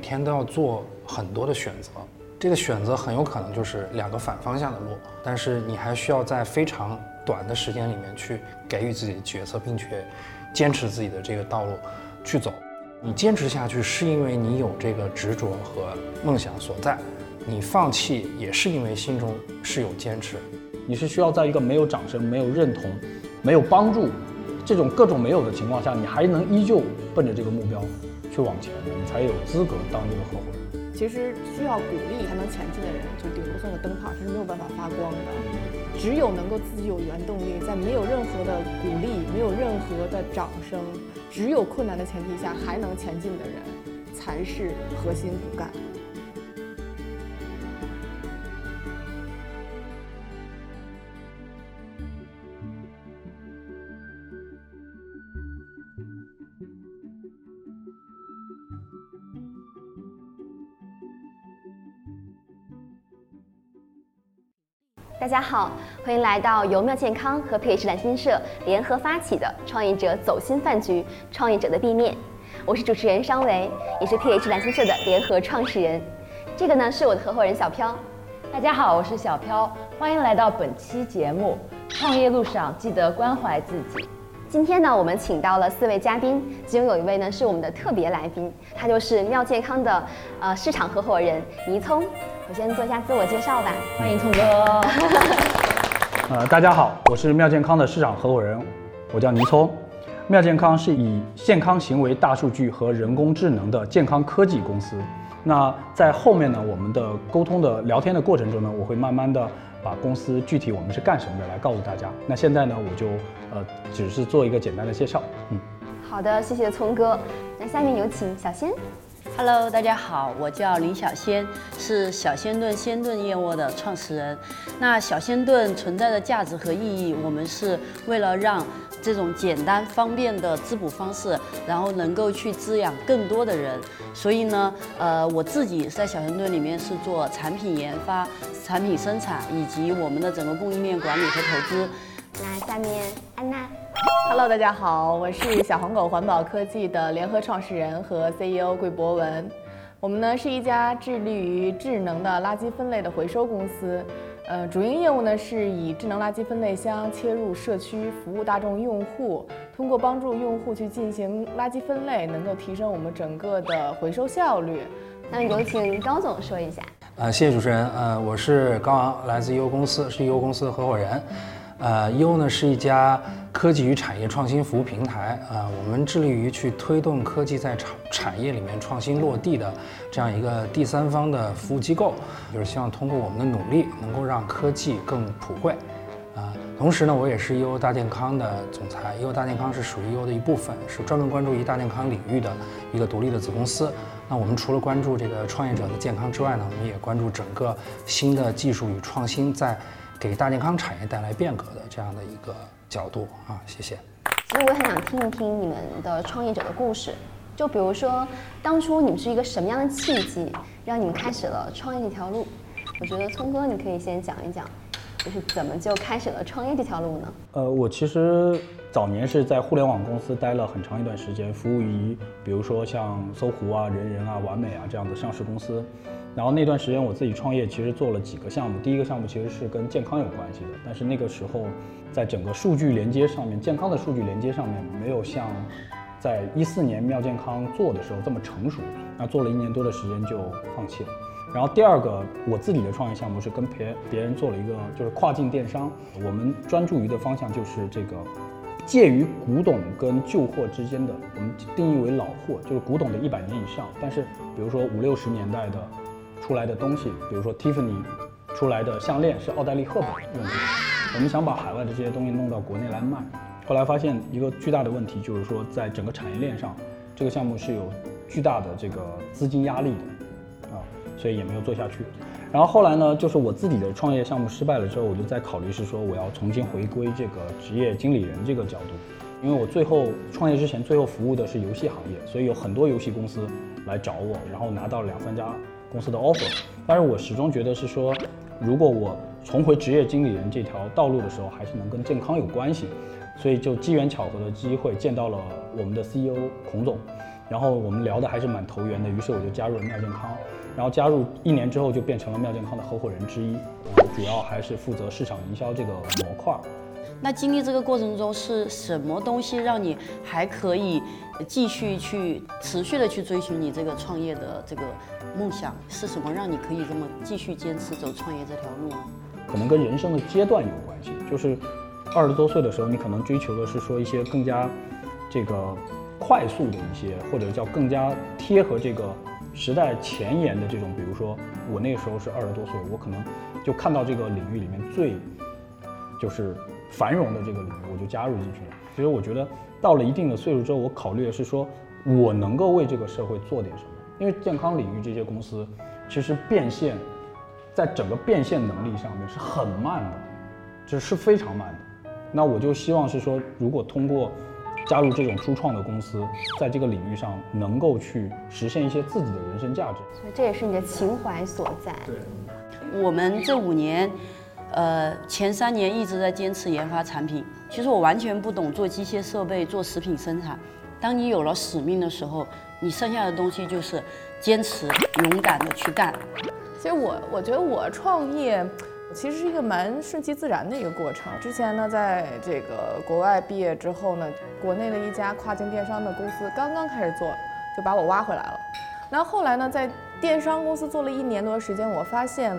[0.00, 1.90] 每天都要做很多的选择，
[2.38, 9.84] 这个选择很有可能就是两个反方向的路，但是你还需要在非常短的时间里面去给予自己的决策，并且
[10.54, 11.72] 坚持自己的这个道路
[12.24, 12.50] 去走。
[13.02, 15.92] 你坚持下去是因为你有这个执着和
[16.24, 16.96] 梦想所在，
[17.44, 20.38] 你放弃也是因为心中是有坚持。
[20.86, 22.90] 你是需要在一个没有掌声、没有认同、
[23.42, 24.08] 没有帮助
[24.64, 26.80] 这种各种没有的情况下，你还能依旧
[27.14, 27.84] 奔着这个目标
[28.30, 30.60] 去往前，你才有资格当一个合伙人。
[30.94, 35.18] 其实需要鼓励才能前进的人，就顶多算个灯泡，他是没有办法发光的。
[35.98, 40.78] 只有能够自己有原动力，在没有任何的鼓励、没有任何的掌声、
[41.30, 43.54] 只有困难的前提下还能前进的人，
[44.14, 45.70] 才是核心骨干。
[65.30, 65.70] 大家好，
[66.04, 68.36] 欢迎来到由妙健康和 PH 蓝心社
[68.66, 72.16] 联合发起的创业者走心饭局——创业者的地面。
[72.66, 76.02] 我是主持人商维，也是 PH 蓝心社的联合创始人。
[76.56, 77.96] 这个呢是我的合伙人小飘。
[78.52, 81.56] 大家好，我是小飘，欢迎来到本期节目。
[81.88, 84.08] 创业路上记得关怀自己。
[84.50, 90.02] 今天呢，我们请到了四位嘉宾，其中有一位呢是我们的特别来宾，他就是妙健康的
[90.40, 92.02] 呃市场合伙人倪聪。
[92.48, 94.40] 我先做一下自我介绍吧，欢迎聪哥。
[96.34, 98.60] 呃，大家好，我是妙健康的市场合伙人，
[99.12, 99.70] 我叫倪聪。
[100.26, 104.96] 妙健康是以健康行为大数据和人工智能的健康科技公司。
[105.44, 109.48] 那在后面呢，我们的沟通的聊天的过程中呢，我会慢慢的
[109.80, 112.08] 把公司具体我们是干什么的来告诉大家。
[112.26, 113.06] 那现在呢，我就
[113.52, 115.22] 呃只是做一个简单的介绍。
[115.50, 115.58] 嗯，
[116.08, 117.18] 好的，谢谢聪哥。
[117.58, 118.70] 那下面有请小仙。
[119.36, 121.46] Hello，大家好，我叫林小仙，
[121.78, 124.36] 是小仙炖鲜炖燕窝的创始人。
[124.78, 128.66] 那小仙炖存在的价值和意义，我们是为了让
[129.00, 133.78] 这种简单方便的滋补方式，然后能够去滋养更多的人。
[134.12, 138.26] 所以呢，呃，我自己在小仙炖里面是做产品研发、
[138.64, 141.88] 产品生产以及我们的整个供应链管理和投资。
[142.42, 143.04] 那下面
[143.36, 143.68] 安娜。
[144.30, 149.50] Hello，大家好，我是小黄狗环保科技的联合创始人和 CEO 桂博文。
[150.00, 154.02] 我们呢是一家致力于智能的垃圾分类的回收公司。
[154.48, 159.46] 呃，主营业务呢是以智能垃圾分类箱切入社区，服务大众用户，
[159.76, 164.80] 通过帮助用户去进行垃圾分类，能够提升我们整个的回收效率。
[165.30, 166.82] 那有请高总说一下。
[167.16, 167.86] 呃，谢谢主持人。
[167.90, 171.22] 呃，我是高昂，来自优公司，是优公司的合伙人。
[171.80, 173.18] 呃，优呢是一家
[173.50, 179.72] 科技与产业创新服务平台啊，我们致力于去推动科技在产产业里面创新落地的
[180.12, 182.12] 这样一个第三方的服务机构，
[182.52, 185.74] 就是希望通过我们的努力，能够让科技更普惠
[186.36, 186.52] 啊。
[186.76, 192.52] 同时呢，我也是优大健康的总裁，优大健康是属于优的一部分，是专门关注于大健康领域的
[192.92, 193.90] 一个独立的子公司。
[194.28, 197.74] 那我们除了关注这个创业者的健康之外呢，我们也关注整个
[198.04, 199.78] 新的技术与创新在。
[200.20, 202.54] 给大健康产业带来变革的这样的一个
[202.90, 203.98] 角度啊，谢谢。
[204.46, 207.14] 其实我也很想听一听你们的创业者的故事，
[207.56, 208.28] 就比如说
[208.62, 210.52] 当初你们是一个什么样的契机，
[210.84, 212.46] 让你们开始了创业这条路？
[213.00, 214.68] 我觉得聪哥你可以先讲一讲，
[215.16, 217.32] 就是怎么就开始了创业这条路呢？
[217.52, 218.60] 呃，我其实
[218.92, 225.84] 早年是在互联网公司待了很长一段时间，服务于比如说像搜狐啊、人人啊、完美啊这样的上市公司。
[226.34, 228.80] 然后那段时间我自己创业，其实做了几个项目。
[228.80, 231.66] 第一个项目其实是跟健康有关系的，但是那个时候，
[232.10, 235.46] 在整个数据连接上面，健康的数据连接上面没有像
[236.18, 238.80] 在一四年妙健康做的时候这么成熟。
[239.16, 240.38] 那做了一年多的时间就
[240.74, 241.10] 放弃了。
[241.54, 245.90] 然后第二个我自己的创业项目是跟别别人做了一个就是跨境电商，
[246.24, 248.16] 我们专注于的方向就是这个
[248.90, 254.22] 介于古董跟旧货之间的，我们定义为老货，就是古董的一百年以上，但是
[254.56, 255.78] 比如说五六十年代的。
[256.42, 258.02] 出来的东西，比如说 Tiffany
[258.56, 260.50] 出来的项链是奥黛丽赫本用的，
[261.14, 263.18] 我们想把海外的这些东西弄到国内来卖，
[263.66, 266.74] 后来发现一个巨大的问题，就是说在整个产业链上，
[267.14, 267.92] 这个项目是有
[268.26, 270.80] 巨大的这个资金压力的，啊，
[271.18, 271.98] 所以也没有做下去。
[272.52, 283.46] 然后后来呢，就是我自己的创业项目失败了之后，我就在考虑是说我要重新回归这个职业经理人这个角度，因为我最后创业之前最后服务的是游戏行业，所以有很多游戏公司
[283.86, 285.46] 来找我，然后拿到两三家。
[285.92, 286.48] 公司的 offer，
[286.86, 288.14] 但是我始终觉得是说，
[288.60, 292.86] 如果我重回职业经理人这条道路的时候，还是能跟健康有关系，
[293.36, 295.36] 所以就机缘巧合的机会见到了
[295.76, 296.36] 我们的 CEO
[296.70, 296.96] 孔总，
[297.48, 300.30] 然后我们聊的还是蛮投缘的，于是我就加入了妙健康。
[300.80, 303.52] 然后加入一年之后就变成了妙健康的合伙人之一，
[304.16, 306.58] 主要还是负责市场营销这个模块。
[307.20, 309.94] 那经历这个过程中是什么东西让你
[310.24, 311.02] 还可以
[311.46, 314.80] 继续去持续的去追寻你这个创业的这个
[315.38, 315.76] 梦想？
[315.86, 318.90] 是什么让你可以这么继续坚持走创业这条路？
[319.46, 321.58] 可能跟人生的阶段有关系，就是
[322.16, 324.66] 二十多岁的时候，你可能追求的是说一些更加
[325.28, 325.76] 这个
[326.18, 329.04] 快速的一些，或者叫更加贴合这个。
[329.52, 331.36] 时代前沿的这种，比如说
[331.70, 333.22] 我那个时候是二十多岁，我可能
[333.64, 335.14] 就看到这个领域里面最
[336.20, 336.56] 就是
[336.90, 338.76] 繁荣的这个领域，我就加入进去了。
[338.94, 339.46] 其实我觉得
[339.80, 341.66] 到了一定的岁数之后，我考虑的是说
[342.04, 343.90] 我能够为这个社会做点什么。
[344.18, 345.66] 因为健康领域这些公司
[346.08, 346.96] 其实变现，
[347.72, 350.12] 在整个变现能力上面是很慢的，
[350.86, 352.10] 这是非常慢的。
[352.30, 354.30] 那我就希望是说，如果通过
[354.90, 356.26] 加入这种初创的公司，
[356.58, 361.94] 在这个领域上能够去实现一些自己的人生价值，所以这也是你的情怀所在。
[362.04, 362.16] 对，
[363.00, 364.10] 我们这五年，
[364.72, 367.44] 呃，前三年一直在坚持研发产品。
[367.68, 370.58] 其实我完全不懂做机械设备、做食品生产。
[371.00, 372.44] 当你有了使命的时候，
[372.80, 374.02] 你剩下的东西就是
[374.40, 374.88] 坚持、
[375.22, 376.12] 勇敢的去干。
[376.80, 378.68] 所以我我觉得我创业。
[379.12, 381.32] 其实是一个蛮顺其自然的一个过程。
[381.40, 384.30] 之前呢，在这个国外毕业之后呢，
[384.62, 387.34] 国内的一家跨境电商的公司刚刚开始做，
[387.76, 388.60] 就把我挖回来了。
[389.10, 389.90] 那后来呢，在
[390.20, 392.56] 电商公司做了一年多的时间，我发现，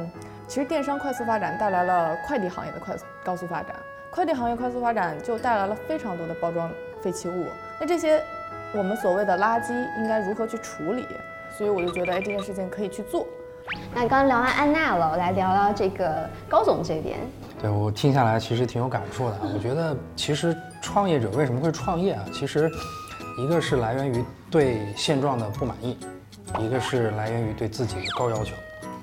[0.47, 3.73] 其实电商快速发展带来了快递行业的快速高速发展，
[4.11, 6.69] 快递行业快速发展就带来了非常多的包装
[7.01, 7.45] 废弃物。
[7.79, 8.21] 那这些
[8.73, 11.07] 我们所谓的垃圾应该如何去处理？
[11.57, 13.25] 所以我就觉得，哎，这件事情可以去做。
[13.93, 17.19] 那刚聊完安娜了，我来聊聊这个高总这边。
[17.61, 19.37] 对我听下来其实挺有感触的。
[19.53, 22.25] 我觉得其实创业者为什么会创业啊？
[22.33, 22.71] 其实
[23.37, 25.97] 一个是来源于对现状的不满意，
[26.59, 28.55] 一个是来源于对自己的高要求。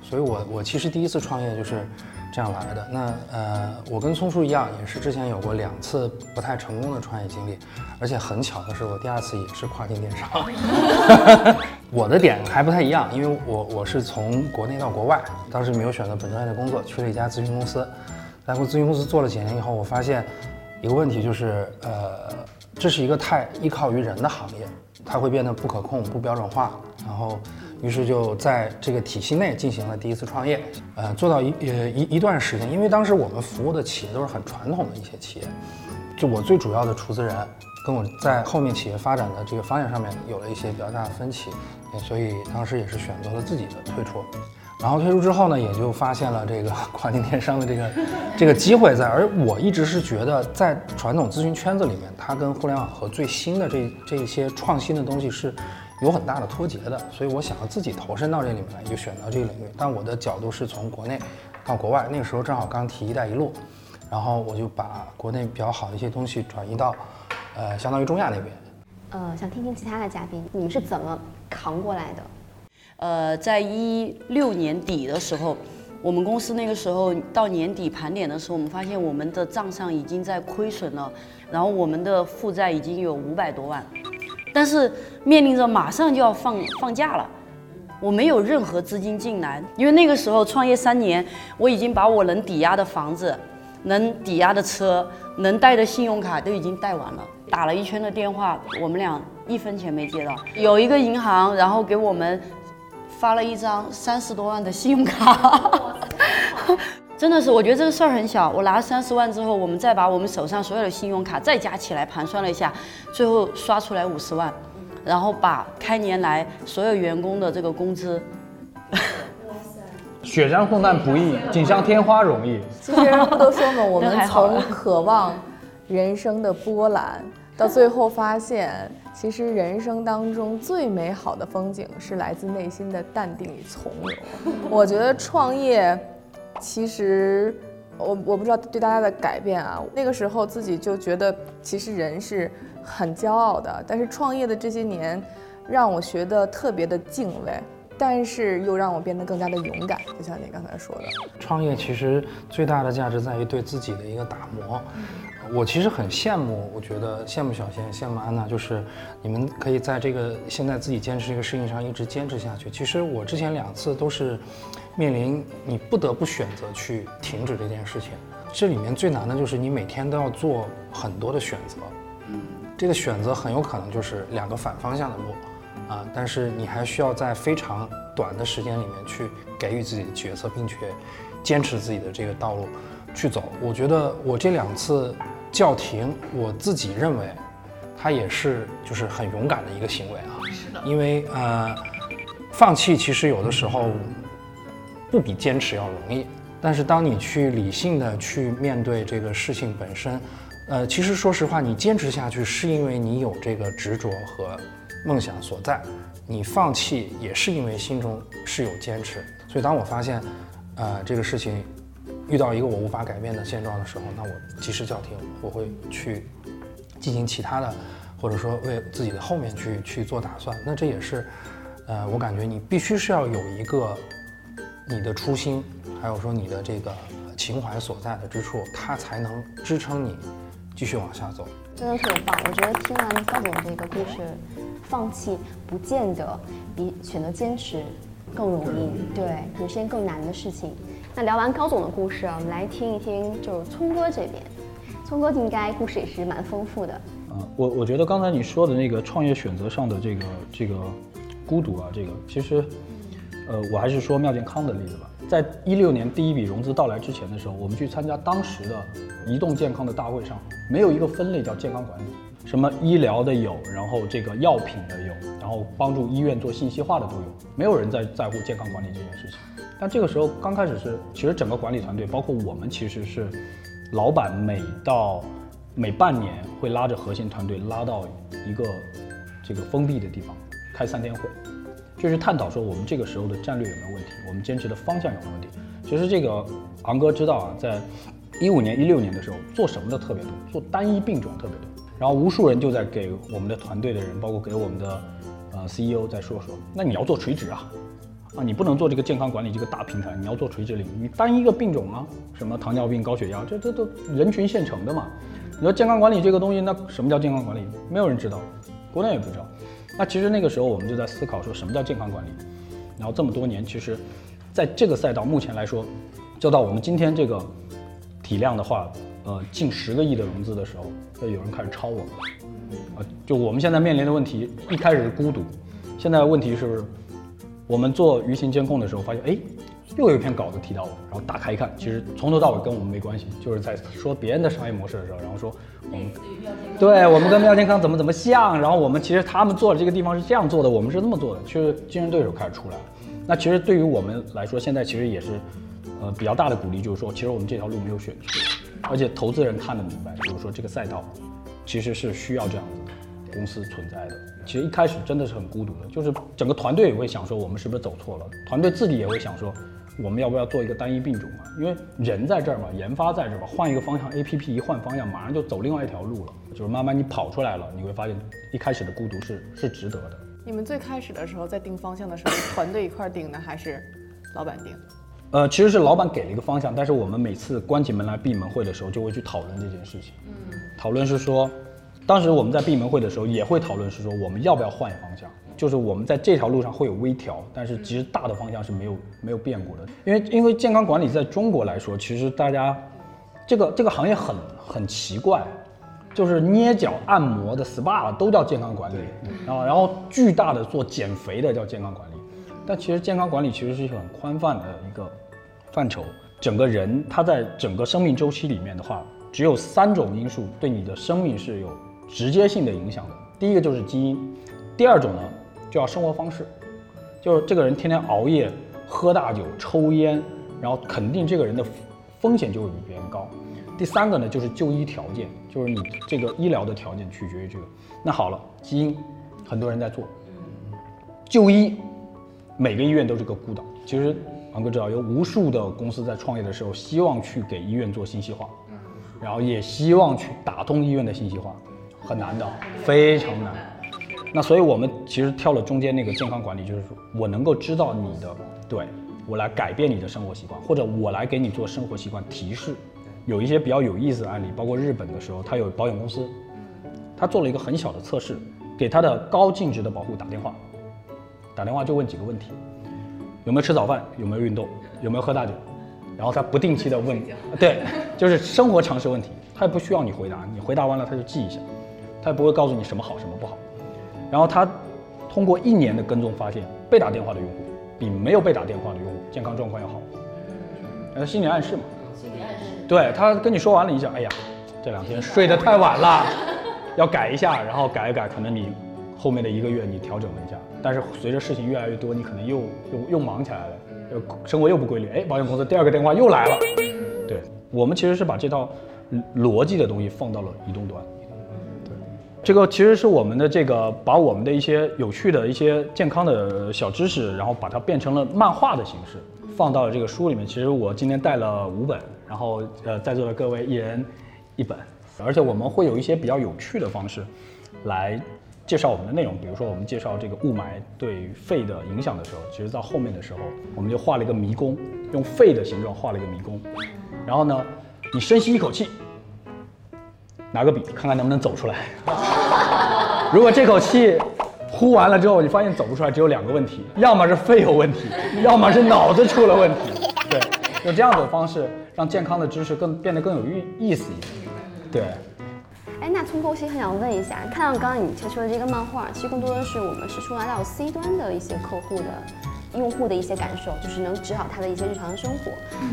[0.02, 1.87] 所以我我其实第一次创业就是。
[2.31, 7.58] 这样来的那呃，我跟聪叔一样，也是之前有过两次不太成功的创业经历，
[7.99, 10.28] 而且很巧的是，我第二次也是跨境电商。
[11.90, 17.87] 我的点还不太一样，因为我我是从国内到国外，当时没有选择本专业的工作，去了一家咨询公司。
[18.46, 20.25] 在过咨询公司做了几年以后，我发现
[20.82, 22.35] 一个问题就是，呃，
[22.75, 24.67] 这是一个太依靠于人的行业，
[25.05, 26.73] 它会变得不可控、不标准化，
[27.06, 27.38] 然后。
[27.81, 30.61] 于是就在这个体系内进行了第一次创业，
[30.96, 35.46] 呃，做到一呃一一段时间，因为当时我们服务的企业都是很传统的一些企业，
[36.19, 37.32] 就我最主要的出资人
[37.87, 41.50] 跟我在后面企业发展的这个方向上面有了一些比较大的分歧，
[41.99, 44.25] 所以当时也是选择了自己的退出。
[44.81, 47.90] 然后退出之后呢，也就发现了这个 跨境电商的这个
[48.37, 55.55] 这个机会在，而我一直是觉得在传统咨询圈子里面，它跟互联网和最新的这这些创新的东西是。
[56.00, 59.69] 有很大的脱节的，所以我想要自己投身到这里面来，就选择这个领域。
[59.76, 61.19] 但我的角度是从国内
[61.64, 63.52] 到国外，那个时候正好刚提“一带一路”，
[64.08, 66.94] 然后我就把国内比较好的一些东西转移到，
[67.56, 68.46] 呃，相当于中亚那边。
[69.11, 71.19] 呃，想听听其他的嘉宾，你们是怎么
[71.49, 72.23] 扛过来的？
[72.97, 75.57] 呃，在一六年底的时候，
[76.02, 81.12] 我们公司那个时候到年底盘点的时候，我们发现我们的账上已经在亏损了，
[81.50, 83.85] 然后我们的负债已经有五百多万。
[84.52, 84.90] 但是
[85.25, 87.28] 面临着马上就要放放假了，
[88.00, 91.25] 我没有任何资金进来，因为那个时候创业三年，
[91.57, 93.38] 我已经把我能抵押的房子、
[93.85, 100.37] 能抵押的车、能贷的信用卡都已经贷完了，打了一圈的电话，我们俩一分钱没借到。
[100.55, 102.40] 有一个银行，然后给我们
[103.19, 105.73] 发了一张三十多万的信用卡。
[107.17, 108.49] 真的是，我觉得这个事儿很小。
[108.50, 112.73] 我拿了三十万之后，我们再把我们手上所有的信用卡再加起来盘算了一下，
[113.12, 114.52] 最后刷出来五十万，
[115.05, 118.23] 然后把开年来所有员工的这个工资，
[120.23, 122.61] 雪山送炭不易，锦上添花容易。
[122.81, 125.35] 其实不都说嘛，我们 从渴望
[125.88, 127.25] 人生的波澜，
[127.59, 134.55] 到最后发现，其实人生当中最美好的风景是来自内心的淡定与从容。
[134.71, 135.99] 我觉得创业。
[136.61, 137.55] 其实，
[137.97, 139.81] 我我不知道对大家的改变啊。
[139.95, 142.50] 那个时候自己就觉得，其实人是
[142.83, 143.85] 很骄傲的。
[143.87, 145.23] 但是创业的这些年，
[145.69, 147.61] 让我学的特别的敬畏，
[147.97, 150.00] 但是又让我变得更加的勇敢。
[150.19, 151.05] 就像你刚才说的，
[151.38, 154.81] 创业其实最大的价值在于对自己的一个打磨。
[155.52, 158.85] 我其实很羡慕，我觉得羡慕小仙，羡慕安娜，就是
[159.23, 162.71] 你们可以在这个现在自己坚持这个事情上一直坚持下去。
[162.71, 164.38] 其实我之前两次都是。
[164.97, 168.11] 面临你不得不选择去停止这件事情，
[168.52, 171.76] 这里面最难的就是你每天都要做很多的选择，
[172.26, 172.40] 嗯，
[172.76, 180.75] 这个选择很有可能就是两个反方向的路，啊，但是你还需要在非常短的时间里面去给予自己的决策，并且
[181.45, 182.67] 坚持自己的这个道路
[183.14, 183.45] 去走。
[183.62, 185.14] 我觉得我这两次
[185.59, 187.29] 叫停，我自己认为，
[188.00, 190.38] 他也是就是很勇敢的一个行为啊。
[190.53, 191.75] 是的，因为呃，
[192.53, 193.91] 放弃其实有的时候
[195.11, 196.25] 不比坚持要容易，
[196.61, 200.21] 但是当你去理性的去面对这个事情本身。
[200.69, 204.57] 呃，其实说实话，你坚持下去是因为你有这个执着和
[205.05, 205.83] 梦想所在，
[206.25, 209.25] 你放弃也是因为心中是有坚持。
[209.49, 210.23] 所以当我发现，
[210.77, 211.65] 呃，这个事情
[212.28, 214.30] 遇到一个我无法改变的现状的时候，那我
[214.61, 216.28] 及时叫停，我会去
[217.00, 217.75] 进行其他的，
[218.20, 220.56] 或者说为自己的后面去去做打算。
[220.64, 221.26] 那这也是，
[221.87, 223.97] 呃，我感觉你必须是要有一个
[224.87, 225.64] 你的初心，
[226.00, 226.94] 还有说你的这个
[227.37, 230.16] 情怀所在的之处，它才能支撑你。
[230.76, 232.40] 继续往下走，真的特别棒。
[232.44, 234.23] 我觉得听完高总这个故事，
[234.85, 236.38] 放弃不见得
[236.76, 237.82] 比选择坚持
[238.38, 240.71] 更容易，对，可能是件更难的事情。
[241.12, 244.40] 那聊完高总的故事啊，我们来听一听，就是聪哥这边，
[245.04, 246.92] 聪哥应该故事也是蛮丰富的。
[246.92, 250.76] 啊，我我觉得刚才你说的那个创业选择上的这个这个
[251.45, 252.64] 孤独啊，这个其实，
[253.49, 255.11] 呃，我还是说妙健康的例子吧。
[255.28, 258.80] 在一六年第一笔融资到来之前的时候，我们去参加当时的
[259.26, 260.38] 移动健康的大会上。
[260.71, 262.04] 没有一个分类叫健康管理，
[262.45, 265.12] 什么医疗的有，然后这个药品的有，
[265.49, 267.23] 然后帮助医院做信息化的都有，
[267.57, 269.38] 没有人在在乎健康管理这件事情。
[269.81, 273.31] 但这个时候刚开始是，其实整个管理团队，包括我们，其实是
[273.93, 275.25] 老板每到
[275.75, 278.07] 每半年会拉着核心团队拉到
[278.47, 278.62] 一个
[279.43, 280.37] 这个封闭的地方
[280.75, 281.23] 开三天会，
[281.97, 285.49] 就是探讨说我们这个时候的战略有没有问题，我们坚持的方向有没有问题。
[285.83, 286.45] 其实这个
[286.83, 287.81] 昂哥知道啊，在。
[288.40, 291.85] 一五年、一六年的时候，做什么的特别多，做单一病种特别多。
[291.99, 295.02] 然后无数人就在给我们的团队的人，包括给我们的
[295.68, 297.70] CEO 再说说，那你要做垂直啊，
[298.37, 300.90] 啊，你不能做这个健康管理这个大平台，你要做垂直领域。
[301.02, 302.06] 你单一个病种啊？
[302.34, 305.06] 什么糖尿病、高血压，这这都人群现成的嘛。
[305.52, 307.60] 你说健康管理这个东西，那什么叫健康管理？
[307.90, 308.40] 没有人知道，
[308.92, 309.46] 国内也不知道。
[309.98, 312.28] 那其实那个时候我们就在思考说什么叫健康管理。
[312.98, 313.96] 然后这么多年，其实
[314.52, 315.84] 在这个赛道目前来说，
[316.40, 317.40] 就到我们今天这个。
[318.20, 318.92] 体量的话，
[319.25, 320.84] 呃，近十个亿的融资的时候，
[321.18, 322.08] 就有人开始抄我们，
[322.96, 325.42] 啊，就我们现在面临的问题，一开始是孤独，
[325.98, 326.84] 现在问题是，
[327.66, 329.38] 我们做舆情监控的时候发现，哎，
[329.96, 335.52] 又有一篇稿子提到我，然后打开一看，其实从头到尾跟我们没关系，就是在说别人的商业模式的时候，然后说
[335.90, 336.10] 我们，
[336.78, 342.82] 对我们跟妙健康怎么怎么像，然后我们其实他们做的这个地方是这样做的，我们是那么做的，其实竞争对手开始出来了，
[343.26, 345.28] 那其实对于我们来说，现在其实也是。
[346.00, 348.40] 呃，比较大的鼓励就是说，其实我们这条路没有选错，
[348.82, 351.02] 而且投资人看得明白，就是说这个赛道
[351.68, 352.92] 其实是需要这样子
[353.30, 354.16] 公司存在的。
[354.46, 358.26] 其实一开始真的是很孤独的，就是整个团队也会想说，我们是不是走错了？
[358.46, 359.52] 团队自己也会想说，
[360.02, 361.44] 我们要不要做一个单一病种啊？
[361.60, 366.32] 因为人在这儿嘛，研发在这儿嘛，换一个方向，A P P 一换方向，马上就走另外一条路了。
[366.52, 368.18] 就是慢慢你跑出来了，你会发现
[368.50, 370.18] 一开始的孤独是是值得的。
[370.46, 373.82] 你们最开始的时候在定方向的时候，团队一块定的还是
[374.34, 374.75] 老板定？
[375.30, 380.12] 呃，其实是老板给了一个方向，但是我们每次关起门来闭门会的时候，就会去讨论这件事情。
[380.26, 380.32] 嗯，
[380.78, 381.50] 讨论是说，
[382.06, 385.28] 当时我们在闭门会的时候也会讨论是说，我们要不要换方向？
[385.54, 389.85] 就是我们在这条路上会有微调，但是其实大的方向是没有没有变过的。
[390.04, 392.75] 因为因为健康管理在中国来说，其实大家
[393.47, 395.42] 这个这个行业很很奇怪，
[396.14, 398.99] 就是捏脚按摩的 SPA 都叫健康管理
[399.44, 402.14] 然后，然后巨大的做减肥的叫健康管理。
[402.68, 405.10] 但其实健康管理其实是一个很宽泛的一个
[405.72, 406.04] 范畴，
[406.38, 411.72] 整个人他在整个生命周期里面的话，只有三种因素对你的生命是有
[412.10, 413.14] 直接性的影响的。
[413.38, 414.37] 第一个就是基因，
[414.76, 415.22] 第二种呢
[415.70, 416.46] 就要生活方式，
[417.22, 418.52] 就是这个人天天熬夜、
[418.87, 420.22] 喝大酒、抽烟，
[420.60, 421.64] 然后肯定这个人的
[422.20, 423.26] 风险就会比别人高。
[423.78, 427.64] 第三个呢就是就医条件，就是你这个医疗的条件取决于这个。
[428.04, 428.94] 那好了，基因
[429.48, 430.04] 很多人在做，
[431.30, 431.75] 就医。
[432.59, 433.65] 每个医院都是个孤岛。
[433.87, 434.15] 其实，
[434.53, 438.49] 昂哥知道有无数的公司在创业的时候，希望去给医院做信息化，
[439.21, 441.55] 然后也希望去打通医院的信息化，
[442.00, 442.45] 很难的，
[442.83, 443.55] 非常难。
[444.35, 448.37] 那所以我们其实跳了中间那个健康管理，就是说我能够知道你的，
[448.69, 448.85] 对
[449.27, 452.75] 我来改变你的生活习惯，或者我来给你做生活习惯提示。
[453.25, 456.29] 有一些比较有意思的案例，包括日本的时候，他有保险公司，
[457.17, 458.37] 他做了一个很小的测试，
[458.77, 460.55] 给他的高净值的保护打电话。
[461.59, 462.53] 打电话就问几个问题：
[463.43, 464.00] 有没有吃早饭？
[464.17, 464.69] 有没有运动？
[465.00, 465.50] 有没有喝大酒？
[466.17, 467.21] 然后他不定期的问，
[467.59, 467.81] 对，
[468.17, 471.59] 就是生活常识问题，他也不需要你回答，你回答完了他就记一下，
[472.23, 473.59] 他也不会告诉你什么好什么不好。
[474.31, 474.69] 然后他
[475.29, 477.57] 通过一年的跟踪发现，被打电话的用户
[477.99, 480.00] 比没有被打电话的用户健康状况要好。
[481.17, 481.83] 呃，心理暗示嘛。
[482.15, 482.67] 心理暗示。
[482.87, 484.29] 对他跟你说完了一下，哎呀，
[484.85, 486.25] 这两天睡得太晚了，
[486.97, 488.69] 要改一下，然后改一改，可能你
[489.17, 492.58] 后面的一个月你调整了一下，但是随着事情越来越多，你可能又
[492.92, 493.76] 又又忙起来了，
[494.12, 496.58] 又生活又不规律，哎，保险公司第二个电话又来了。
[497.26, 498.70] 对我们其实是把这套
[499.37, 501.02] 逻辑的东西放到了移动端。
[501.85, 501.92] 对，
[502.42, 509.18] 这个其实是我们的这个把我们的一些有趣的一些健康的小知识，然后把它变成了漫画的形式，
[509.56, 510.47] 放到了这个书里面。
[510.47, 514.04] 其实我今天带了五本，然后呃在座的各位一人
[514.56, 514.78] 一本，
[515.25, 517.23] 而且我们会有一些比较有趣的方式
[517.85, 518.20] 来
[518.68, 519.37] 介绍我们的内容。
[519.38, 520.64] 比如说我们介绍这个雾霾
[520.96, 523.40] 对肺的影响的时候，其实到后面的时候
[523.75, 524.76] 我们就画了一个迷宫，
[525.12, 526.60] 用肺的形状画了一个迷宫，
[527.26, 527.64] 然后呢，
[528.12, 528.88] 你深吸一口气。
[530.52, 531.76] 拿个笔，看看能不能走出来。
[533.32, 534.18] 如果这口气
[534.70, 538.08] 呼完了之后，你发现走不出来，只有两个问题：要么是肺有问题，
[538.42, 539.78] 要么是脑子出了问题。
[540.30, 540.40] 对，
[540.84, 544.32] 用这样的方式让健康的知识更变得更有意意思一点。
[544.90, 545.27] 对。
[546.09, 552.05] 哎，那聪哥，我其实很想问一下，看到刚刚你推出的这个漫画，其实更多的是我们是触达到 C 端的一些客户的。
[552.77, 555.50] 用户的一些感受，就是能指导他的一些日常生活。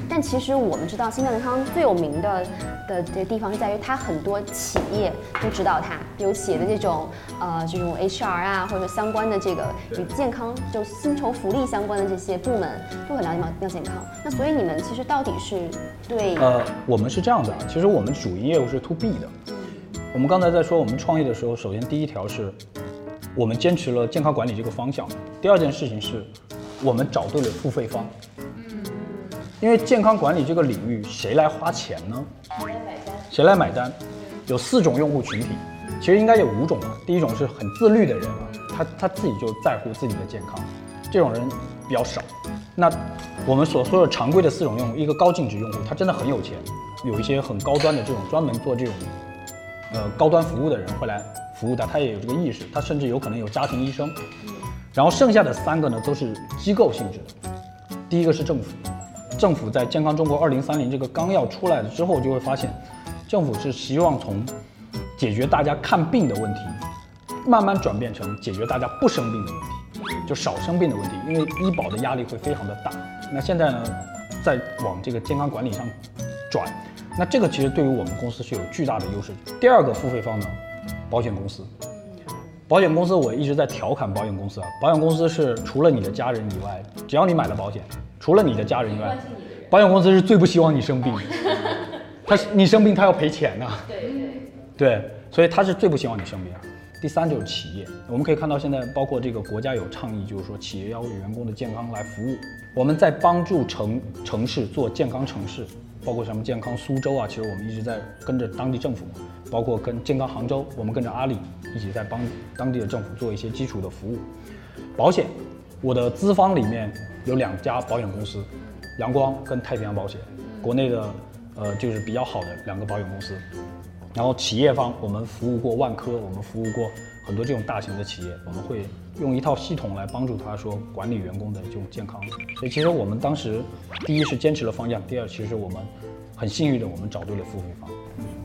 [0.10, 2.46] 但其实我们知道，新健康最有名的
[2.86, 7.08] 的这个地方是在于，它很多企业都指导它，比如企业的这种
[7.40, 12.70] 呃这种 HR 啊，或者说相关的这个与健康就薪酬福利相关的这些部门
[13.08, 13.96] 都很了解尿尿健康。
[14.26, 15.70] 那所以你们其实到底是
[16.10, 16.36] 对？
[16.36, 19.55] 呃，我们是这样的，其实我们主营业务是 To B 的。
[20.16, 22.50] 我们刚才在说我们创业的时候，首先第一条是
[23.36, 25.06] 我们坚持了健康管理这个方向。
[25.42, 26.26] 第二件事情是。
[26.84, 28.06] 我们找对了付费方，
[28.38, 28.84] 嗯
[29.62, 32.24] 因为健康管理这个领域，谁来花钱呢？
[32.60, 33.16] 谁来买单？
[33.32, 33.94] 谁来买单？
[34.48, 35.48] 有四种用户群体，
[36.00, 36.88] 其实应该有五种吧。
[37.08, 40.60] 第一种是很自律的人啊，他他自己就在乎自己的健康，
[41.12, 41.42] 这种人
[41.88, 42.22] 比较少。
[42.76, 42.90] 那
[43.48, 46.58] 我们所说的常规的四种用户，一个高净值用户，他真的很有钱，
[47.06, 48.94] 有一些很高端的这种专门做这种
[49.94, 51.22] 呃高端服务的人会来
[51.60, 54.10] 服务他，他也有这个意识，他甚至有可能有家庭医生。
[54.94, 57.50] 然后剩下的三个呢，都是机构性质的。
[58.10, 58.70] 第一个是政府，
[59.38, 62.74] 政府在《健康中国二零三零》这个纲要出来了之后，就会发现，
[63.28, 64.42] 政府是希望从
[65.18, 66.60] 解决大家看病的问题，
[67.46, 72.92] 慢慢转变成解决大家不生病的问题，就少生病的问题，因为医保的压力会非常的大。
[73.34, 73.84] 那现在呢，
[74.46, 75.86] 在往这个健康管理上
[76.50, 76.66] 转，
[77.18, 79.32] 那这个其实对于我们公司是有巨大的优势。
[79.60, 80.48] 第二个付费方呢，
[81.10, 81.64] 保险公司。
[82.68, 84.68] 保险公司，我一直在调侃保险公司啊。
[84.82, 87.82] 保险公司是除了你的家人以外，只要你买了保险，
[88.20, 89.18] 除了你的家人以外，
[89.70, 91.16] 保险公司是最不希望你生病。
[92.26, 93.72] 他你生病，他要赔钱呐。
[93.88, 94.30] 对对
[94.76, 96.52] 对，所以他是最不希望你生病。
[97.02, 102.36] 第三就是企业，我们可以看到现在包括这个国家有倡议，就是说企业要为员工的健康来服务。
[102.76, 105.66] 我们在帮助城城市做健康城市。
[106.06, 109.06] 包括什么健康苏州啊，其实我们一直在跟着当地政府，
[109.50, 111.38] 包括跟健康杭州，我们跟着阿里
[111.76, 112.20] 一起在帮
[112.56, 114.18] 当地的政府做一些基础的服务。
[114.96, 115.26] 保险，
[115.82, 116.94] 我的资方里面
[117.26, 118.44] 有两家保险公司，
[119.00, 120.22] 阳光跟太平洋保险，
[120.62, 121.10] 国内的
[121.56, 123.36] 呃就是比较好的两个保险公司。
[124.14, 126.90] 然后企业方，我们服务过万科，我们服务过
[127.26, 128.86] 很多这种大型的企业，我们会
[129.20, 132.22] 用一套系统来帮助他说管理员工的这种健康。
[132.58, 133.62] 所以其实我们当时
[134.06, 135.78] 第一是坚持了方向，第二其实我们
[136.36, 137.90] 很幸运的我们找对了付费方。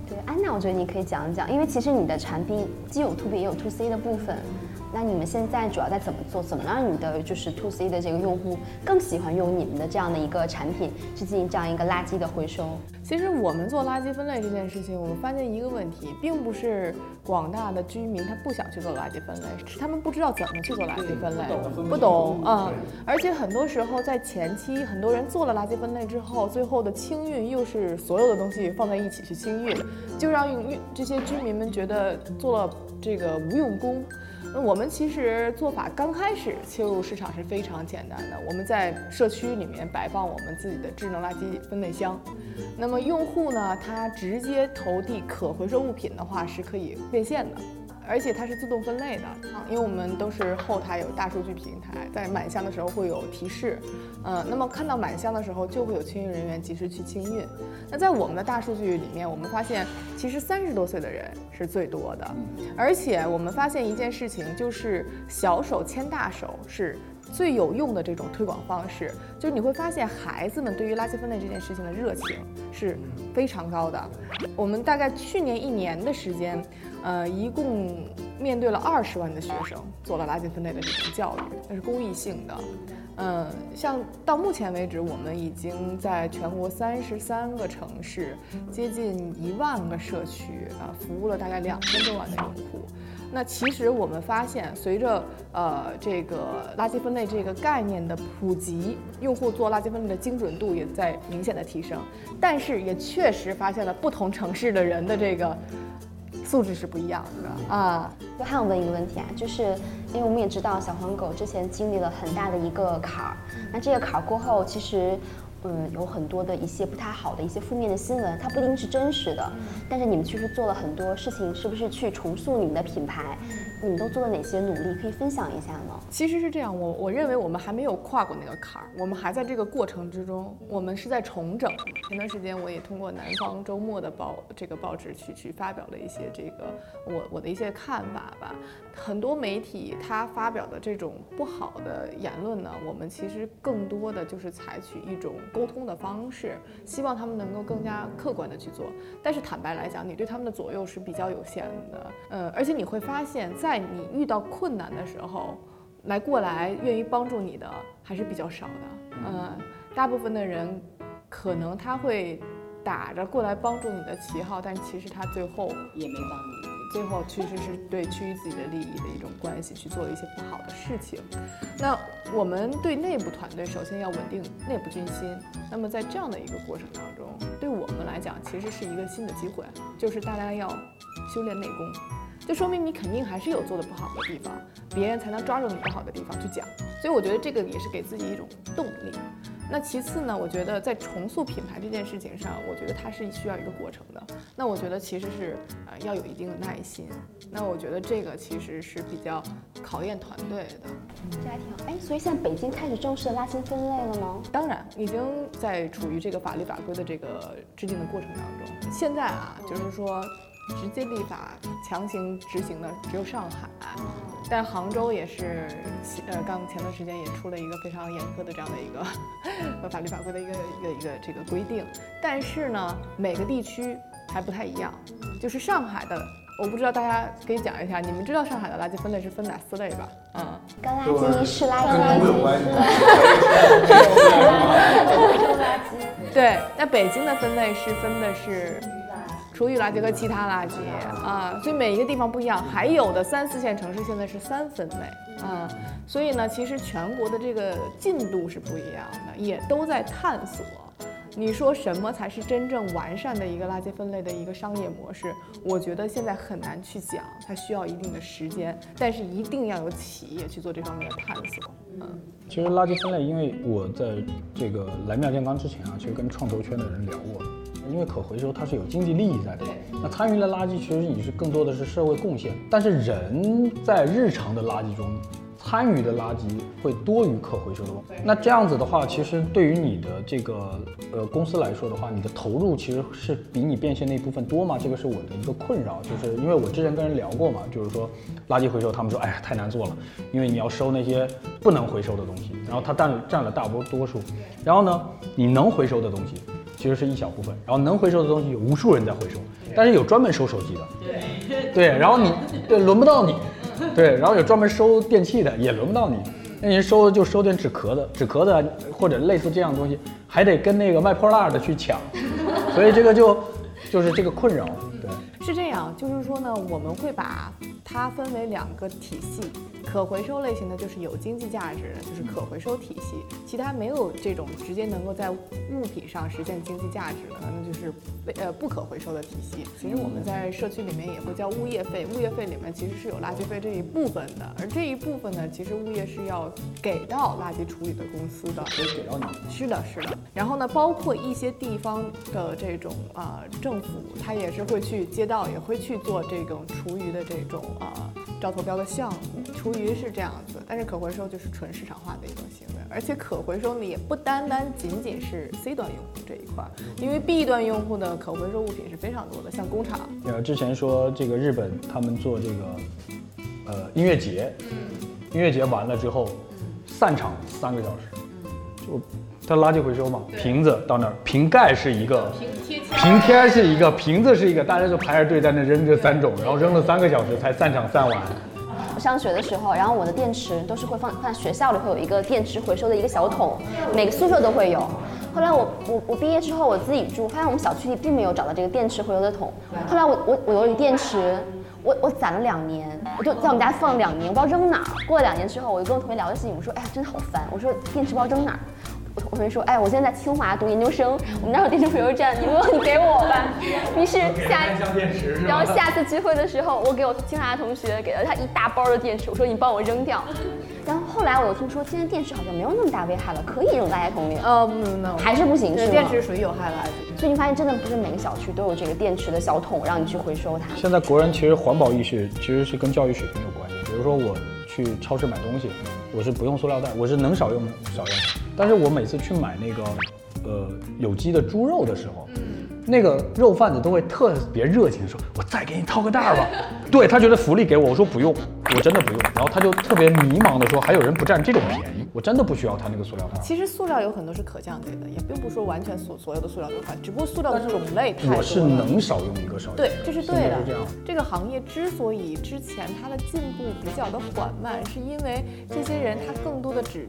[0.09, 4.39] 对，安娜，我觉得你可以讲一讲，因为其实你的产品既有 to B 也有 to C 的部分。
[4.93, 6.43] 那你们现在主要在怎么做？
[6.43, 12.67] 怎么让你的就是 to C 的这个用户更喜欢用你们的这样的一个产品去进行这样一个垃圾的回收？
[13.05, 21.45] 其实我们做垃圾分类这件事情，我们发现一个问题，并不是广大的居民他不想去做垃圾分类，是他们不知道怎么去做垃圾分类，
[21.89, 22.73] 不懂啊。
[23.07, 29.77] 而且很多时候在前期，很多人做了垃圾分类之后，最后的清运又是所有的东西放在一起去清运，
[30.19, 34.03] 就让运这些居民们觉得做了这个无用功。
[34.53, 42.21] 那我们其实做法刚开始切入市场是非常简单的，我们在社区里面摆放我们自己的智能垃圾分类箱，
[42.77, 47.57] 那么用户呢，他直接投递可回收物品的话是可以变现的。
[48.09, 53.79] 而且它是自动分类的啊，因为我们都是后台有大数据平台，在满箱的时候会有提示，
[54.25, 57.47] 嗯，那么看到满箱的时候就会有清运人员及时去清运。
[57.91, 59.87] 那在我们的大数据里面，我们发现
[60.17, 62.35] 其实三十多岁的人是最多的，
[62.77, 66.99] 而且我们发现一件事情，就是小手牵大手是
[67.33, 72.37] 最有用的这种推广方式，就是你会发现孩子们对于垃圾分类这件事情的热情
[72.73, 72.99] 是
[73.35, 74.11] 非常高的。
[74.57, 76.63] 我们大概去年一年的时间，
[77.03, 82.57] 呃，一共面对了二十万的学生做了垃圾分类的这种教育，那是公益性的。
[83.23, 88.35] 嗯，像到目前为止，我们已经在全国三十三个城市，
[88.71, 92.87] 接近一万个社区啊，服务了大概两千多万的用户。
[93.33, 102.01] 那其实我们发现，随着呃这个垃圾分类这个概念的普及，用户做垃圾分类的精准度也在明显的提升，
[102.41, 105.57] 但是也确实发现了不同城市的人的这个
[106.45, 108.13] 素质是不一样的啊。
[108.37, 109.63] 那还想问一个问题啊，就是
[110.13, 113.37] 因为我们也知道小黄狗之前经历了很大的一个坎儿，
[113.73, 115.19] 那这个坎儿过后，其实。
[115.65, 119.53] 嗯，有很多的一些不太好的一些负面的新闻，它不一定是真实的，
[119.91, 123.37] 但是你们确实做了很多事情，是不是去重塑你们的品牌？
[123.83, 124.95] 你们都做了哪些努力？
[125.01, 126.01] 可以分享一下吗？
[126.09, 131.71] 其实是这样，我我认为我们还没有跨过那个坎儿，我们还在这个过程之中，我们是在重整。
[132.09, 136.75] 前段时间我也通过南方周末的报这个报纸去去发表了一些这个
[137.07, 138.55] 我我的一些看法吧。
[138.93, 145.35] 很多媒体他发表的这种不好的言论呢，我们其实更多的就是采取一种。
[145.53, 148.87] 沟通的方式，希望他们能够更加客观的去做。
[149.23, 152.11] 但是坦白来讲，你对他们的左右是比较有限的。
[152.31, 155.59] 呃，而且你会发现，在你遇到困难的时候，
[156.05, 157.71] 来过来愿意帮助你的
[158.03, 159.17] 还是比较少的。
[159.27, 159.59] 嗯，
[159.95, 160.81] 大部分的人
[161.29, 162.41] 可能他会
[162.83, 166.70] 打着过来帮助你的旗号，但其实他最后也没帮你。
[166.91, 171.21] 最后其实是对趋于自己的利益的一种关系去做了一些不好的事情。
[171.79, 171.97] 那
[172.35, 175.37] 我们对内部团队首先要稳定内部军心。
[175.71, 179.65] 那么在这样的一个过程当中，对我们来讲其实是一个新的机会，
[179.97, 180.69] 就是大家要
[181.33, 181.93] 修炼内功，
[182.47, 184.53] 就说明你肯定还是有做的不好的地方，
[184.93, 186.67] 别人才能抓住你不好的地方去讲。
[187.01, 189.13] 所以我觉得这个也是给自己一种动力。
[189.71, 194.23] 那其次呢，我觉得在重塑品牌这件事情上，我觉得它是需要一个过程的。
[194.57, 195.57] 那我觉得其实是
[195.87, 197.09] 呃要有一定的耐心。
[197.51, 199.43] 那我觉得这个其实是比较
[199.83, 200.91] 考验团队的。
[201.31, 201.85] 这还挺好。
[201.87, 204.43] 哎，所以现在北京开始正式拉新分类了吗？
[204.51, 208.93] 当然，已经在处于这个法律法规的这个制定的过程当中。
[208.93, 210.21] 现在啊，就是说。
[210.71, 211.51] 直接立法
[211.89, 213.69] 强行执行的只有上海，
[214.49, 215.69] 但杭州也是，
[216.29, 219.05] 呃，刚前段时间也出了一个非常严苛的这样的一个
[219.89, 221.85] 法律法规的一个一个一个这个规定。
[222.23, 223.97] 但是呢，每个地区
[224.33, 224.93] 还不太一样。
[225.41, 226.21] 就是上海的，
[226.63, 230.09] 我不知道大家可以讲一下，你们知道上海的垃圾分类是分哪四类吧？
[230.35, 232.25] 嗯，干垃圾、湿垃圾、垃圾。
[236.35, 238.81] 对，那北京的分类是分的是。
[239.61, 240.73] 厨余垃圾和其他垃圾
[241.23, 242.65] 啊，所以每一个地方不一样。
[242.73, 245.69] 还有的三四线城市现在是三分类啊，
[246.07, 250.65] 所以呢，其实全国的这个进度是不一样的，也都在探索。
[251.37, 255.31] 你说什么才是真正完善的一个垃圾分类的一个商业模式？
[255.63, 261.71] 我觉得现在很难去讲，它需要一定的时间，但是一定要有企业去做这方面的探索。
[262.01, 262.19] 嗯，
[262.49, 267.43] 其实垃圾分类，因为我在这个来妙健康之前啊，其实跟创投圈的人聊过。
[267.91, 269.65] 因为可回收它是有经济利益在的，
[270.03, 275.07] 那参与了垃圾其实你是更多的是社会贡献，但是人在日常的垃圾中
[275.63, 276.41] 参与的垃圾
[276.83, 277.91] 会多于可回收的。
[278.25, 280.81] 那这样子的话，其实对于你的这个
[281.13, 284.79] 呃公司来说的话，你的投入其实是比你变现那部分多吗？
[284.81, 288.09] 这个是我的一个困扰，就是因为我之前跟人聊过嘛，就是说
[288.49, 289.97] 垃圾回收，他们说哎呀太难做了，
[290.33, 291.29] 因为你要收那些
[291.61, 294.19] 不能回收的东西，然后它占占了大多多数，
[294.65, 296.37] 然后呢你能回收的东西。
[296.81, 299.39] 其实是一小部分，然后能回收的东西有无数人在回收，
[299.77, 301.73] 但是有专门收手机的，对。
[301.75, 302.33] 对，然后你
[302.67, 303.35] 对轮不到你，
[303.95, 306.17] 对，然后有专门收电器的也轮不到你，
[306.59, 312.01] 那你收就收点纸壳子，纸壳子或者类似这样的东西，还得跟那个卖破烂的去抢，
[312.75, 313.39] 所以这个就
[313.93, 314.65] 就是这个困扰，
[315.03, 315.11] 对，
[315.41, 317.53] 是这样，就是说呢，我们会把
[317.85, 319.51] 它分为两个体系。
[319.83, 327.93] 可回收类型的就是有经济价值的，就是可回收体系；其他没有这种直接能够在物品上实现经济价值的，那就是
[328.37, 329.65] 呃不可回收的体系。
[329.81, 339.51] 其实我们在社区里面也会交物业费，物业费里面其实是有垃圾费这一部分的，而这一部分呢，其实物业是要给到垃圾处理的公司的，可以给到你。
[339.51, 340.17] 是的，是的。
[340.33, 343.89] 然后呢，包括一些地方的这种啊政府，
[344.23, 349.95] 它也是会去街道，也会去做这种厨余的这种啊招投标的项目，厨余。
[350.01, 356.65] 是这样子，但是可回收就是纯市场化的一种行为，而且可回收呢也不单单仅仅是 C 端用户这一块，
[356.97, 360.01] 因为 B 端用户的可回收物品是非常多的，像工厂。
[360.25, 362.77] 呃，之前说这个日本他们做这个，
[363.67, 364.53] 呃，音乐节，
[365.33, 366.29] 音乐节完了之后。
[366.87, 368.09] 散场三个小时，
[368.87, 369.01] 就
[369.51, 372.31] 它垃圾回收嘛，瓶子到那儿，瓶盖是一个，
[372.69, 378.17] 瓶贴是一个，瓶子是一个，大家就排着队在那扔这三种，然后扔了三个小时才散场散完。
[378.95, 383.59] 我上学的时候，然后我的电池都是会放放在学校里，会有一个电池回收的一个小桶，
[383.93, 384.79] 每个宿舍都会有。
[385.35, 389.53] 后来我我我毕业之后我自己住，发现我们小区里并没有找到这个电池回收的桶。
[389.89, 391.37] 后来我我我有一个电池，
[391.83, 394.85] 我我攒了两年，我就在我们家放了两年，我不知道扔哪儿。
[395.09, 398.61] 过了两年之后，我就跟我同学聊这事情，我说哎呀真的好烦，我说电池不知道扔哪儿。
[399.31, 403.49] 我会说，哎，我现在在清华读研究生，我们那儿有电池回收站，你不用你给我吧。
[403.97, 404.67] 于是下
[405.47, 410.23] 然后下次聚会的时候，我给我清华的同学给了他一大包的电池，我说你帮我扔掉。
[410.87, 414.37] 然后后来我又听说，现在电池好像没有那么大危害了，可以扔垃圾桶里。
[414.43, 415.91] 呃，不不不，还是不行是吗？
[415.91, 417.17] 电池属于有害垃圾。
[417.17, 420.75] 最近发现真的不是每个小区都有这个电池的小桶让你去回收它。
[420.77, 423.77] 现在国人其实环保意识其实是跟教育水平有关系。
[423.85, 424.35] 比如说我
[424.67, 425.71] 去超市买东西，
[426.13, 427.63] 我是不用塑料袋，我是能少用
[427.95, 428.17] 少用。
[428.57, 429.83] 但是我每次去买那个
[430.45, 430.69] 呃
[430.99, 432.29] 有机的猪肉的时候，
[432.87, 436.47] 那个肉贩子都会特别热情地说：“我再给你套个袋儿吧。”
[436.91, 438.35] 对他觉得福利给我，我说不用，
[438.75, 439.21] 我真的不用。
[439.35, 448.37] 然后他就特别迷茫的说：“还有人不占这种便宜，我真的不需要它那个塑料袋。”其实塑料有很多是可降解的，也并不是说完全所所有的塑料都坏，只不过塑料的种类太多了。
[448.39, 449.89] 我是能少用一个少用一个。
[449.89, 450.59] 对，这是对的。
[450.67, 450.81] 这样。
[451.05, 457.09] 这个行业之所以之前它的进步比较的缓慢，是因为这些人他更多的只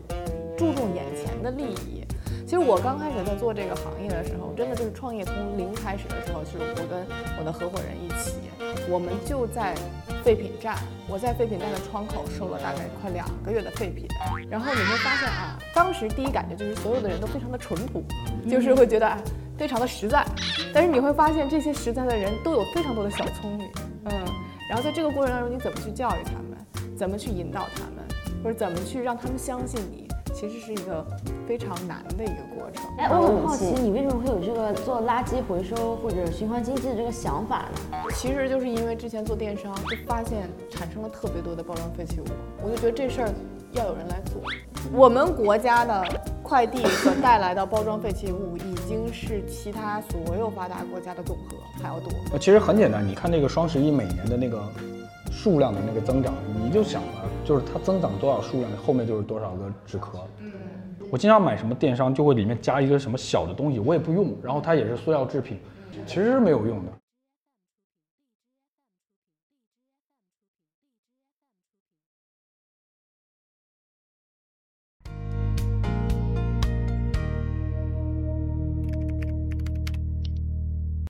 [0.57, 2.03] 注重眼前的利益。
[2.51, 7.07] 其实我刚开始在做这个行业的时候，真的就是创业从零开始的时候，是我跟
[7.39, 8.41] 我的合伙人一起，
[8.89, 9.73] 我们就在
[10.21, 10.75] 废品站，
[11.07, 14.05] 我在废品站的窗口收了大概快两个月的废品，
[14.49, 18.03] 然后你会发现啊，当时第一感觉就是所有的人都非常的淳朴，
[18.49, 19.17] 就是会觉得啊
[19.57, 20.25] 非常的实在，
[20.73, 23.71] 但是你会发现这些实在的人都有非常多的小聪明，
[24.07, 24.25] 嗯，
[24.67, 28.05] 然后在这个过程当中，你怎么去教育他们，怎么去引导他们，
[28.43, 30.10] 或者怎么去让他们相信你。
[30.33, 31.05] 其实是一个
[31.47, 32.83] 非常难的一个过程。
[32.97, 37.97] 哎，我很好奇，你为什么会有这个做垃圾回收或者循环经济的这个想法呢？
[38.15, 42.25] 其实就是因为之前做电商，就发现产生了特别多的包装废弃物，
[42.63, 43.29] 我就觉得这事儿
[43.73, 44.41] 要有人来做。
[44.93, 46.03] 我们国家的
[46.41, 52.09] 快递所带来的包装废弃物，已经是其他所有发达国家的总和还要多。
[52.33, 54.61] 呃，其实很简单，你看那个双十一每年的那个
[55.31, 60.19] 数量的那个增长，你就想吧，就是它增长多少数量，后面就是多少个纸壳。
[61.09, 65.57] 我经常买什么电商，就会里面加一个什么小的东西，我也不用，然后它也是塑料制品，
[66.05, 66.91] 其实是没有用的。